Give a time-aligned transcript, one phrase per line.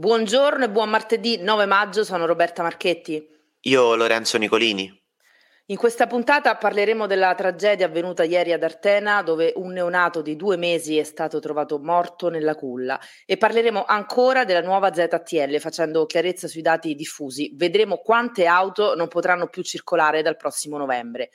[0.00, 3.22] Buongiorno e buon martedì 9 maggio, sono Roberta Marchetti.
[3.64, 4.90] Io Lorenzo Nicolini.
[5.66, 10.56] In questa puntata parleremo della tragedia avvenuta ieri ad Artena, dove un neonato di due
[10.56, 12.98] mesi è stato trovato morto nella culla.
[13.26, 17.52] E parleremo ancora della nuova ZTL, facendo chiarezza sui dati diffusi.
[17.54, 21.28] Vedremo quante auto non potranno più circolare dal prossimo novembre.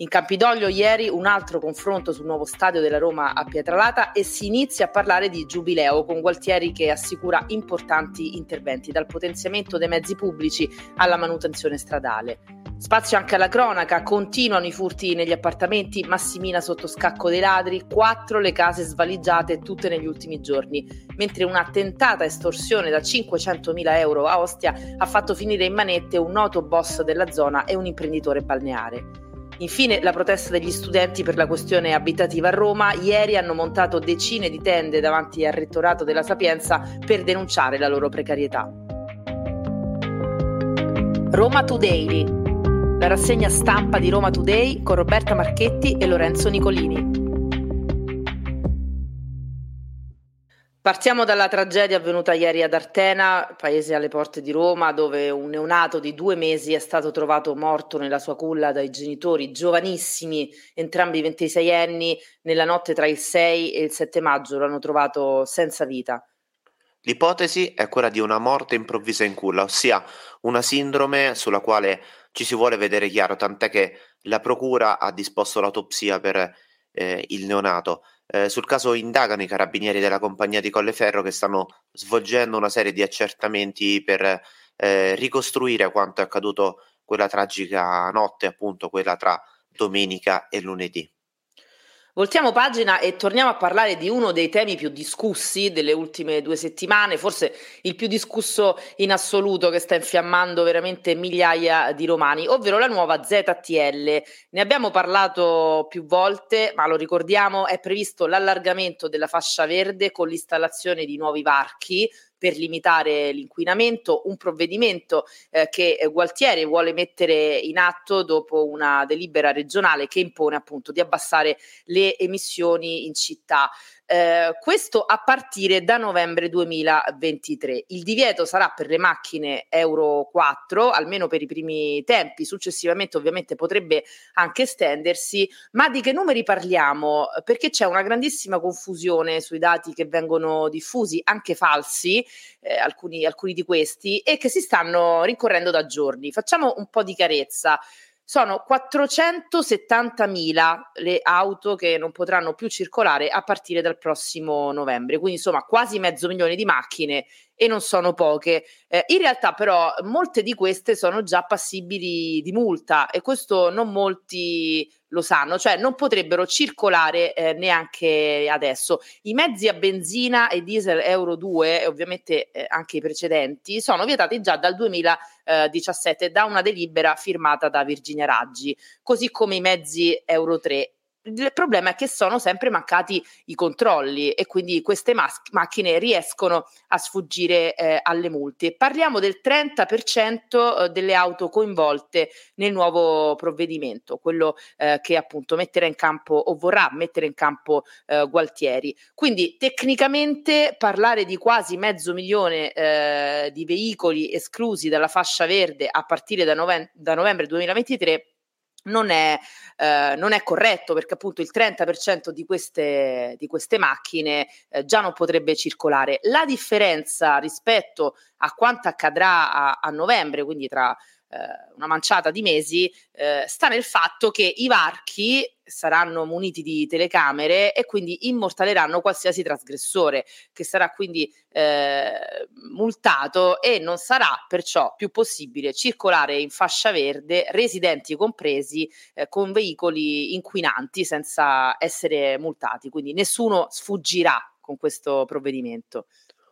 [0.00, 4.46] In Campidoglio ieri un altro confronto sul nuovo stadio della Roma a Pietralata e si
[4.46, 10.14] inizia a parlare di giubileo con Gualtieri che assicura importanti interventi dal potenziamento dei mezzi
[10.14, 12.38] pubblici alla manutenzione stradale.
[12.76, 18.38] Spazio anche alla cronaca, continuano i furti negli appartamenti, Massimina sotto scacco dei ladri, quattro
[18.38, 24.38] le case svaligiate tutte negli ultimi giorni, mentre una tentata estorsione da 500.000 euro a
[24.38, 29.26] Ostia ha fatto finire in manette un noto boss della zona e un imprenditore balneare.
[29.58, 32.92] Infine la protesta degli studenti per la questione abitativa a Roma.
[32.92, 38.08] Ieri hanno montato decine di tende davanti al rettorato della Sapienza per denunciare la loro
[38.08, 38.70] precarietà.
[41.30, 42.24] Roma Today,
[43.00, 47.27] la rassegna stampa di Roma Today con Roberta Marchetti e Lorenzo Nicolini.
[50.88, 55.98] Partiamo dalla tragedia avvenuta ieri ad Artena, paese alle porte di Roma, dove un neonato
[55.98, 61.74] di due mesi è stato trovato morto nella sua culla dai genitori giovanissimi, entrambi 26
[61.74, 66.26] anni, nella notte tra il 6 e il 7 maggio l'hanno trovato senza vita.
[67.02, 70.02] L'ipotesi è quella di una morte improvvisa in culla, ossia
[70.40, 72.00] una sindrome sulla quale
[72.32, 76.50] ci si vuole vedere chiaro, tant'è che la procura ha disposto l'autopsia per
[76.92, 78.04] eh, il neonato.
[78.30, 82.92] Eh, sul caso indagano i carabinieri della compagnia di Colleferro che stanno svolgendo una serie
[82.92, 84.42] di accertamenti per
[84.76, 91.10] eh, ricostruire quanto è accaduto quella tragica notte, appunto quella tra domenica e lunedì.
[92.18, 96.56] Voltiamo pagina e torniamo a parlare di uno dei temi più discussi delle ultime due
[96.56, 102.76] settimane, forse il più discusso in assoluto che sta infiammando veramente migliaia di romani, ovvero
[102.76, 104.20] la nuova ZTL.
[104.50, 110.26] Ne abbiamo parlato più volte, ma lo ricordiamo, è previsto l'allargamento della fascia verde con
[110.26, 117.78] l'installazione di nuovi varchi per limitare l'inquinamento, un provvedimento eh, che Gualtieri vuole mettere in
[117.78, 123.70] atto dopo una delibera regionale che impone appunto di abbassare le emissioni in città.
[124.10, 127.84] Eh, questo a partire da novembre 2023.
[127.88, 133.54] Il divieto sarà per le macchine Euro 4, almeno per i primi tempi, successivamente ovviamente
[133.54, 134.04] potrebbe
[134.34, 137.26] anche estendersi, ma di che numeri parliamo?
[137.44, 142.24] Perché c'è una grandissima confusione sui dati che vengono diffusi, anche falsi,
[142.60, 146.32] eh, alcuni, alcuni di questi, e che si stanno rincorrendo da giorni.
[146.32, 147.78] Facciamo un po' di chiarezza.
[148.30, 155.38] Sono 470.000 le auto che non potranno più circolare a partire dal prossimo novembre, quindi
[155.38, 157.24] insomma quasi mezzo milione di macchine
[157.60, 158.64] e non sono poche.
[158.86, 163.90] Eh, in realtà però molte di queste sono già passibili di multa e questo non
[163.90, 169.00] molti lo sanno, cioè non potrebbero circolare eh, neanche adesso.
[169.22, 174.04] I mezzi a benzina e diesel Euro 2 e ovviamente eh, anche i precedenti sono
[174.04, 180.22] vietati già dal 2017 da una delibera firmata da Virginia Raggi, così come i mezzi
[180.24, 180.92] Euro 3
[181.34, 186.66] il problema è che sono sempre mancati i controlli e quindi queste mas- macchine riescono
[186.88, 188.74] a sfuggire eh, alle multe.
[188.74, 195.86] Parliamo del 30% eh, delle auto coinvolte nel nuovo provvedimento, quello eh, che appunto metterà
[195.86, 198.96] in campo o vorrà mettere in campo eh, Gualtieri.
[199.14, 206.02] Quindi tecnicamente parlare di quasi mezzo milione eh, di veicoli esclusi dalla fascia verde a
[206.04, 208.37] partire da, nove- da novembre 2023
[208.84, 209.38] non è,
[209.76, 215.00] eh, non è, corretto perché appunto il 30% di queste, di queste macchine eh, già
[215.00, 216.20] non potrebbe circolare.
[216.22, 220.96] La differenza rispetto a quanto accadrà a, a novembre, quindi tra
[221.30, 221.36] eh,
[221.76, 227.74] una manciata di mesi, eh, sta nel fatto che i varchi saranno muniti di telecamere
[227.74, 235.10] e quindi immortaleranno qualsiasi trasgressore che sarà quindi eh, multato e non sarà perciò più
[235.10, 242.88] possibile circolare in fascia verde, residenti compresi, eh, con veicoli inquinanti senza essere multati.
[242.88, 246.06] Quindi nessuno sfuggirà con questo provvedimento.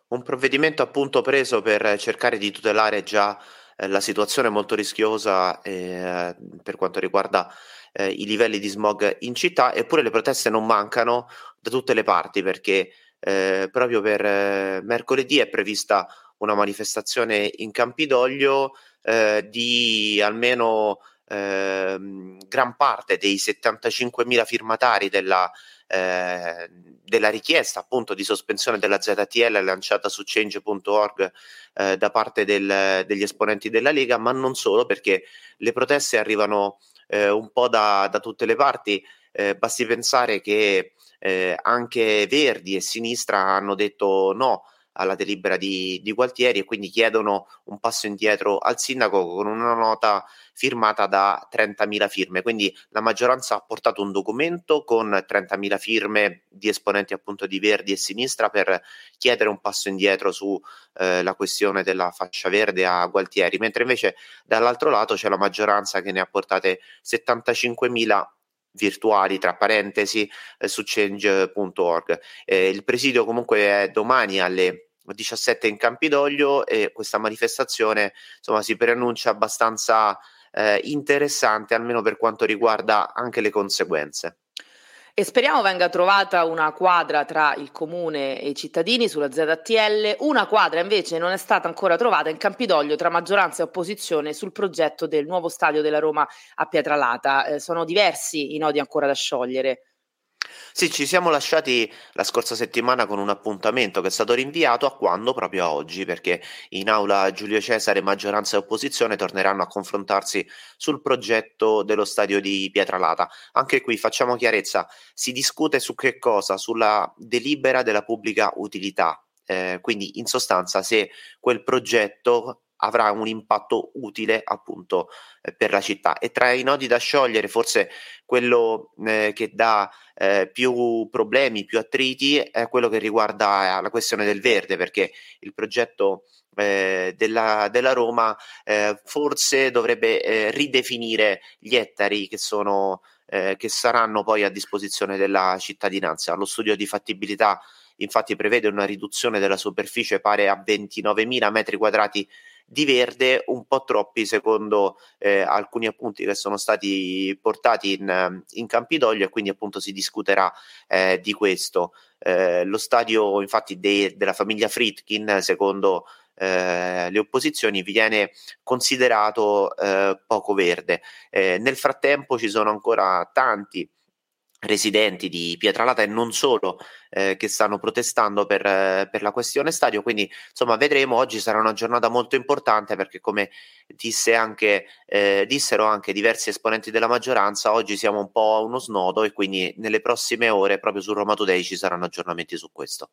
[0.08, 3.36] Un provvedimento appunto preso per cercare di tutelare già
[3.76, 7.52] eh, la situazione molto rischiosa eh, per quanto riguarda
[7.92, 11.26] eh, i livelli di smog in città, eppure le proteste non mancano
[11.58, 16.06] da tutte le parti perché eh, proprio per eh, mercoledì è prevista
[16.38, 25.50] una manifestazione in Campidoglio eh, di almeno ehm, gran parte dei 75.000 firmatari della
[25.86, 26.68] eh,
[27.04, 31.32] della richiesta appunto di sospensione della ZTL lanciata su change.org
[31.74, 35.24] eh, da parte del, degli esponenti della Lega, ma non solo perché
[35.58, 39.04] le proteste arrivano eh, un po' da, da, tutte le parti.
[39.32, 44.64] Eh, basti pensare che eh, anche Verdi e Sinistra hanno detto no
[44.96, 49.74] alla delibera di, di Gualtieri e quindi chiedono un passo indietro al sindaco con una
[49.74, 52.42] nota firmata da 30.000 firme.
[52.42, 57.92] Quindi la maggioranza ha portato un documento con 30.000 firme di esponenti appunto di Verdi
[57.92, 58.82] e Sinistra per
[59.18, 60.60] chiedere un passo indietro sulla
[60.94, 66.12] eh, questione della fascia verde a Gualtieri, mentre invece dall'altro lato c'è la maggioranza che
[66.12, 68.26] ne ha portate 75.000
[68.76, 72.20] virtuali tra parentesi eh, su change.org.
[72.44, 78.76] Eh, il presidio comunque è domani alle 17 in Campidoglio e questa manifestazione insomma si
[78.76, 80.18] preannuncia abbastanza
[80.52, 84.38] eh, interessante almeno per quanto riguarda anche le conseguenze.
[85.18, 90.16] E speriamo venga trovata una quadra tra il comune e i cittadini sulla ZTL.
[90.18, 94.52] Una quadra invece non è stata ancora trovata in Campidoglio tra maggioranza e opposizione sul
[94.52, 97.46] progetto del nuovo stadio della Roma a Pietralata.
[97.46, 99.84] Eh, sono diversi i nodi ancora da sciogliere.
[100.72, 104.96] Sì, ci siamo lasciati la scorsa settimana con un appuntamento che è stato rinviato a
[104.96, 105.32] quando?
[105.32, 111.00] Proprio a oggi, perché in aula Giulio Cesare, maggioranza e opposizione torneranno a confrontarsi sul
[111.00, 113.28] progetto dello stadio di Pietralata.
[113.52, 116.56] Anche qui facciamo chiarezza, si discute su che cosa?
[116.56, 119.20] Sulla delibera della pubblica utilità.
[119.48, 125.08] Eh, quindi in sostanza se quel progetto avrà un impatto utile appunto
[125.42, 127.90] eh, per la città e tra i nodi da sciogliere forse
[128.24, 134.24] quello eh, che dà eh, più problemi, più attriti è quello che riguarda la questione
[134.24, 136.24] del verde perché il progetto
[136.56, 144.22] eh, della, della, Roma eh, forse dovrebbe eh, ridefinire gli ettari che sono che saranno
[144.22, 146.36] poi a disposizione della cittadinanza.
[146.36, 147.60] Lo studio di fattibilità
[147.96, 152.28] infatti prevede una riduzione della superficie pari a 29.000 metri quadrati
[152.66, 158.66] di verde, un po' troppi secondo eh, alcuni appunti che sono stati portati in, in
[158.66, 160.52] Campidoglio e quindi appunto si discuterà
[160.88, 161.92] eh, di questo.
[162.18, 168.32] Eh, lo stadio infatti de, della famiglia Fritkin, secondo eh, le opposizioni viene
[168.62, 171.02] considerato eh, poco verde.
[171.30, 173.88] Eh, nel frattempo ci sono ancora tanti
[174.66, 176.78] residenti di Pietralata e non solo
[177.10, 180.02] eh, che stanno protestando per, eh, per, la questione stadio.
[180.02, 181.16] Quindi insomma vedremo.
[181.16, 183.50] Oggi sarà una giornata molto importante perché come
[183.86, 188.78] disse anche, eh, dissero anche diversi esponenti della maggioranza oggi siamo un po' a uno
[188.78, 193.10] snodo e quindi nelle prossime ore proprio su Roma Today ci saranno aggiornamenti su questo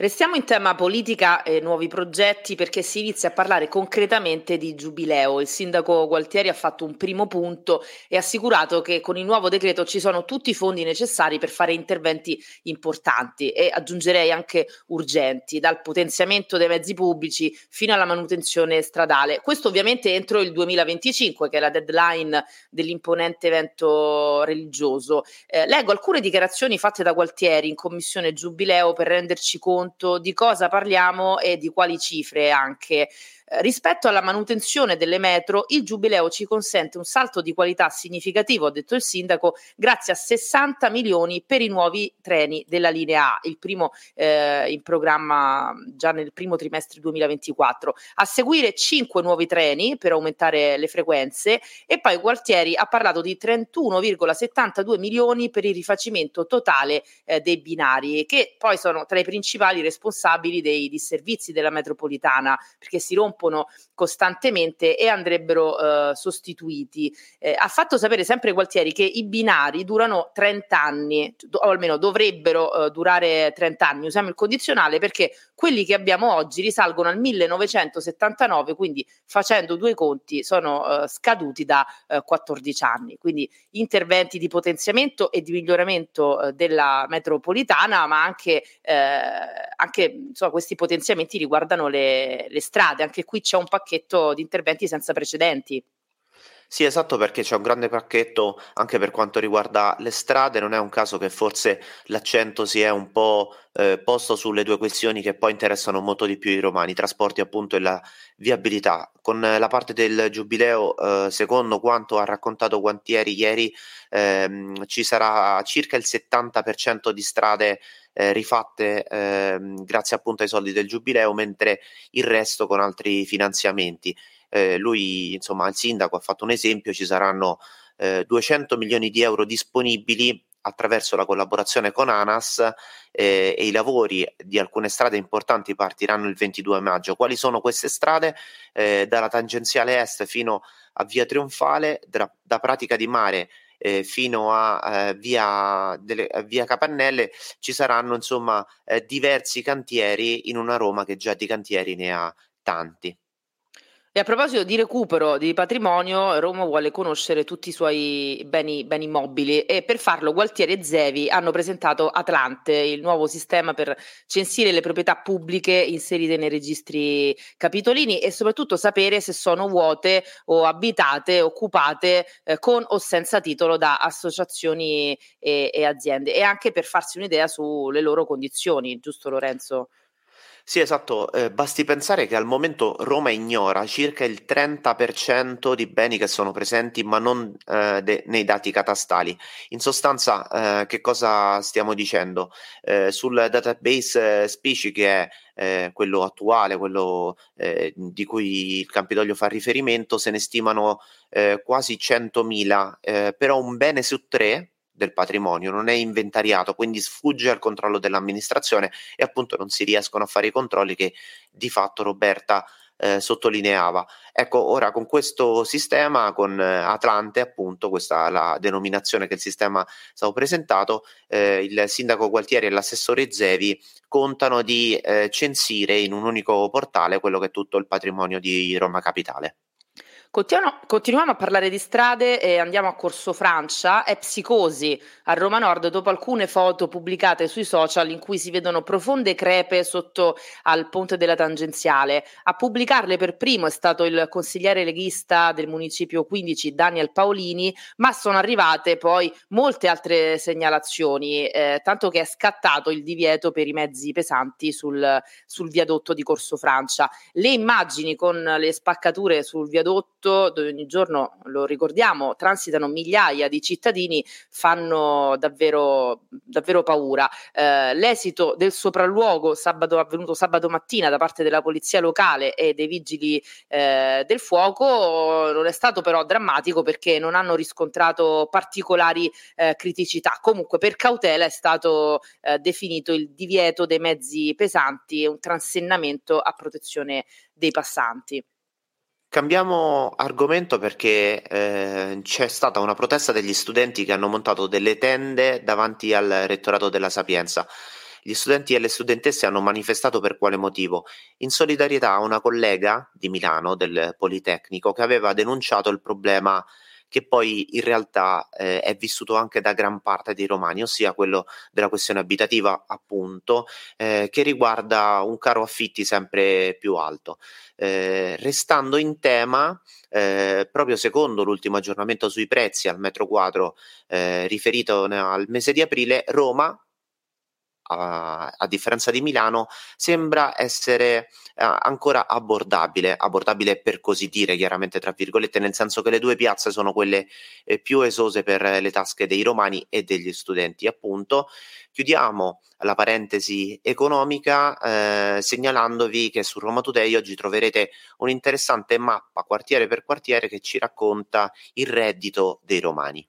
[0.00, 5.42] Restiamo in tema politica e nuovi progetti perché si inizia a parlare concretamente di giubileo.
[5.42, 9.50] Il sindaco Gualtieri ha fatto un primo punto e ha assicurato che con il nuovo
[9.50, 15.60] decreto ci sono tutti i fondi necessari per fare interventi importanti e aggiungerei anche urgenti,
[15.60, 19.42] dal potenziamento dei mezzi pubblici fino alla manutenzione stradale.
[19.42, 25.24] Questo ovviamente entro il 2025, che è la deadline dell'imponente evento religioso.
[25.46, 30.32] Eh, leggo alcune dichiarazioni fatte da Gualtieri in commissione giubileo per renderci conto conto di
[30.32, 33.08] cosa parliamo e di quali cifre anche.
[33.52, 38.70] Rispetto alla manutenzione delle metro, il giubileo ci consente un salto di qualità significativo, ha
[38.70, 43.58] detto il sindaco, grazie a 60 milioni per i nuovi treni della linea A, il
[43.58, 47.96] primo eh, in programma già nel primo trimestre 2024.
[48.14, 53.36] A seguire 5 nuovi treni per aumentare le frequenze e poi Gualtieri ha parlato di
[53.36, 59.80] 31,72 milioni per il rifacimento totale eh, dei binari, che poi sono tra i principali
[59.80, 67.12] responsabili dei disservizi della metropolitana, perché si rompe rompono costantemente e andrebbero eh, sostituiti.
[67.38, 72.86] Eh, ha fatto sapere sempre Gualtieri che i binari durano 30 anni, o almeno dovrebbero
[72.86, 75.30] eh, durare 30 anni, usiamo il condizionale perché
[75.60, 81.86] quelli che abbiamo oggi risalgono al 1979, quindi facendo due conti sono eh, scaduti da
[82.24, 83.16] 14 eh, anni.
[83.18, 88.62] Quindi interventi di potenziamento e di miglioramento eh, della metropolitana, ma anche,
[89.76, 94.88] anche insomma, questi potenziamenti riguardano le, le strade, anche qui c'è un pacchetto di interventi
[94.88, 95.84] senza precedenti.
[96.72, 100.78] Sì, esatto, perché c'è un grande pacchetto anche per quanto riguarda le strade, non è
[100.78, 105.34] un caso che forse l'accento si è un po' eh, posto sulle due questioni che
[105.34, 108.00] poi interessano molto di più i romani, i trasporti appunto e la
[108.36, 109.10] viabilità.
[109.20, 110.96] Con la parte del giubileo,
[111.26, 113.74] eh, secondo quanto ha raccontato Guantieri ieri,
[114.10, 117.80] ehm, ci sarà circa il 70% di strade
[118.12, 121.80] eh, rifatte eh, grazie appunto ai soldi del giubileo, mentre
[122.12, 124.16] il resto con altri finanziamenti.
[124.50, 127.58] Eh, lui, insomma, il sindaco ha fatto un esempio, ci saranno
[128.26, 132.58] 200 eh, milioni di euro disponibili attraverso la collaborazione con ANAS
[133.10, 137.14] eh, e i lavori di alcune strade importanti partiranno il 22 maggio.
[137.14, 138.34] Quali sono queste strade?
[138.72, 140.62] Eh, dalla tangenziale est fino
[140.94, 143.48] a Via Trionfale, da, da Pratica di Mare
[143.82, 147.30] eh, fino a eh, via, delle, via, Capannelle
[147.60, 152.34] ci saranno insomma eh, diversi cantieri in una Roma che già di cantieri ne ha
[152.62, 153.16] tanti.
[154.12, 159.06] E a proposito di recupero di patrimonio, Roma vuole conoscere tutti i suoi beni, beni
[159.06, 164.72] mobili e per farlo Gualtieri e Zevi hanno presentato Atlante, il nuovo sistema per censire
[164.72, 171.40] le proprietà pubbliche inserite nei registri capitolini e soprattutto sapere se sono vuote o abitate,
[171.40, 177.18] occupate eh, con o senza titolo da associazioni e, e aziende e anche per farsi
[177.18, 179.88] un'idea sulle loro condizioni, giusto Lorenzo?
[180.64, 186.16] Sì, esatto, eh, basti pensare che al momento Roma ignora circa il 30% di beni
[186.18, 189.36] che sono presenti, ma non eh, de- nei dati catastali.
[189.70, 192.50] In sostanza, eh, che cosa stiamo dicendo?
[192.82, 197.36] Eh, sul database eh, Specie, che è eh, quello attuale, quello
[197.94, 201.00] di cui il Campidoglio fa riferimento, se ne stimano
[201.62, 202.98] quasi 100.000,
[203.36, 208.92] però un bene su tre del patrimonio, non è inventariato, quindi sfugge al controllo dell'amministrazione
[209.16, 211.14] e appunto non si riescono a fare i controlli che
[211.50, 212.66] di fatto Roberta
[212.98, 214.06] eh, sottolineava.
[214.30, 219.40] Ecco, ora con questo sistema, con eh, Atlante, appunto, questa è la denominazione che il
[219.40, 226.12] sistema stava presentato, eh, il sindaco Gualtieri e l'assessore Zevi contano di eh, censire in
[226.12, 229.56] un unico portale quello che è tutto il patrimonio di Roma Capitale.
[230.32, 234.04] Continuiamo, continuiamo, a parlare di strade e andiamo a Corso Francia.
[234.04, 238.82] È psicosi a Roma Nord dopo alcune foto pubblicate sui social in cui si vedono
[238.82, 242.22] profonde crepe sotto al ponte della tangenziale.
[242.44, 248.12] A pubblicarle per primo è stato il consigliere leghista del municipio 15 Daniel Paolini, ma
[248.12, 253.72] sono arrivate poi molte altre segnalazioni, eh, tanto che è scattato il divieto per i
[253.72, 257.10] mezzi pesanti sul, sul viadotto di Corso Francia.
[257.32, 263.48] Le immagini con le spaccature sul viadotto soprattutto dove ogni giorno, lo ricordiamo, transitano migliaia
[263.48, 267.28] di cittadini, fanno davvero, davvero paura.
[267.52, 272.86] Eh, l'esito del sopralluogo sabato, avvenuto sabato mattina da parte della polizia locale e dei
[272.86, 279.74] vigili eh, del fuoco non è stato però drammatico perché non hanno riscontrato particolari eh,
[279.76, 280.38] criticità.
[280.40, 286.38] Comunque per cautela è stato eh, definito il divieto dei mezzi pesanti e un transennamento
[286.38, 288.44] a protezione dei passanti.
[289.30, 295.62] Cambiamo argomento perché eh, c'è stata una protesta degli studenti che hanno montato delle tende
[295.62, 297.64] davanti al rettorato della Sapienza.
[298.24, 301.04] Gli studenti e le studentesse hanno manifestato per quale motivo?
[301.38, 306.66] In solidarietà a una collega di Milano del Politecnico che aveva denunciato il problema
[307.10, 311.46] che poi in realtà eh, è vissuto anche da gran parte dei romani, ossia quello
[311.72, 317.38] della questione abitativa, appunto, eh, che riguarda un caro affitti sempre più alto.
[317.76, 323.76] Eh, restando in tema, eh, proprio secondo l'ultimo aggiornamento sui prezzi al metro quadro
[324.06, 326.78] eh, riferito al mese di aprile, Roma
[327.90, 329.66] a, a, differenza di Milano,
[329.96, 336.10] sembra essere uh, ancora abbordabile, abbordabile per così dire, chiaramente tra virgolette, nel senso che
[336.10, 337.26] le due piazze sono quelle
[337.64, 341.48] eh, più esose per le tasche dei romani e degli studenti, appunto.
[341.92, 349.88] Chiudiamo la parentesi economica eh, segnalandovi che su Roma Today oggi troverete un'interessante mappa quartiere
[349.88, 353.26] per quartiere che ci racconta il reddito dei romani.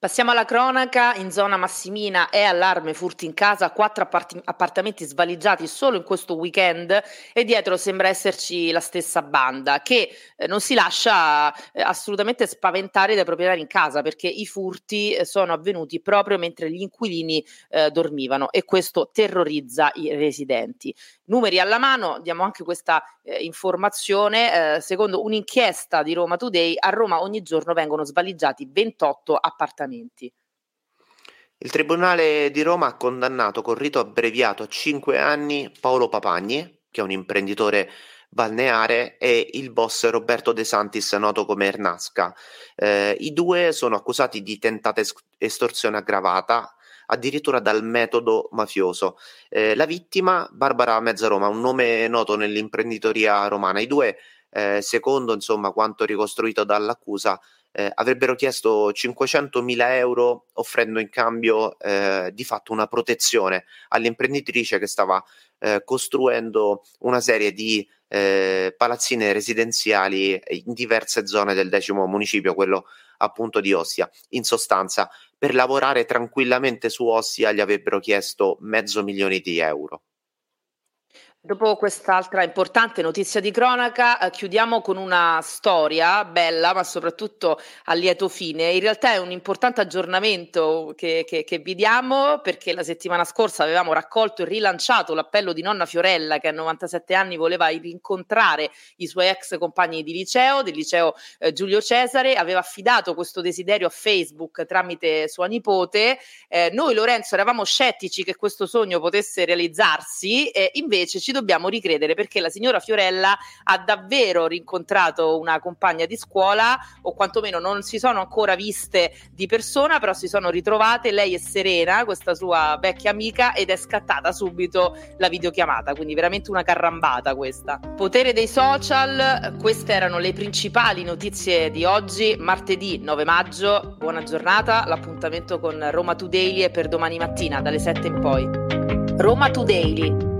[0.00, 5.66] Passiamo alla cronaca, in zona Massimina è allarme furti in casa, quattro appart- appartamenti svaligiati
[5.66, 6.98] solo in questo weekend
[7.34, 13.14] e dietro sembra esserci la stessa banda che eh, non si lascia eh, assolutamente spaventare
[13.14, 17.90] dai proprietari in casa perché i furti eh, sono avvenuti proprio mentre gli inquilini eh,
[17.90, 20.96] dormivano e questo terrorizza i residenti.
[21.24, 26.88] Numeri alla mano, diamo anche questa eh, informazione, eh, secondo un'inchiesta di Roma Today a
[26.88, 30.32] Roma ogni giorno vengono svaligiati 28 appartamenti appuntamenti.
[31.62, 37.00] Il Tribunale di Roma ha condannato con rito abbreviato a 5 anni Paolo Papagni, che
[37.00, 37.90] è un imprenditore
[38.30, 42.34] balneare, e il boss Roberto De Santis, noto come Ernasca.
[42.74, 45.02] Eh, I due sono accusati di tentata
[45.36, 46.74] estorsione aggravata,
[47.06, 49.18] addirittura dal metodo mafioso.
[49.50, 53.80] Eh, la vittima, Barbara Mezzaroma, un nome noto nell'imprenditoria romana.
[53.80, 54.16] I due,
[54.50, 57.38] eh, secondo insomma, quanto ricostruito dall'accusa,
[57.72, 64.86] eh, avrebbero chiesto 500.000 euro offrendo in cambio eh, di fatto una protezione all'imprenditrice che
[64.86, 65.22] stava
[65.58, 72.86] eh, costruendo una serie di eh, palazzine residenziali in diverse zone del decimo municipio, quello
[73.18, 74.10] appunto di Ossia.
[74.30, 75.08] In sostanza,
[75.38, 80.02] per lavorare tranquillamente su Ossia gli avrebbero chiesto mezzo milione di euro.
[81.42, 87.94] Dopo quest'altra importante notizia di cronaca, eh, chiudiamo con una storia bella, ma soprattutto a
[87.94, 88.72] lieto fine.
[88.72, 93.62] In realtà è un importante aggiornamento che, che, che, vi diamo perché la settimana scorsa
[93.62, 99.06] avevamo raccolto e rilanciato l'appello di nonna Fiorella che a 97 anni voleva rincontrare i
[99.06, 103.90] suoi ex compagni di liceo, del liceo eh, Giulio Cesare, aveva affidato questo desiderio a
[103.90, 106.18] Facebook tramite sua nipote.
[106.48, 111.68] Eh, noi Lorenzo eravamo scettici che questo sogno potesse realizzarsi e invece ci ci dobbiamo
[111.68, 117.82] ricredere perché la signora Fiorella ha davvero rincontrato una compagna di scuola o quantomeno non
[117.82, 122.76] si sono ancora viste di persona, però si sono ritrovate lei e Serena, questa sua
[122.80, 127.78] vecchia amica, ed è scattata subito la videochiamata, quindi veramente una carrambata questa.
[127.78, 133.94] Potere dei social, queste erano le principali notizie di oggi, martedì 9 maggio.
[133.98, 138.48] Buona giornata, l'appuntamento con Roma Today è per domani mattina dalle 7 in poi.
[139.16, 140.39] Roma Today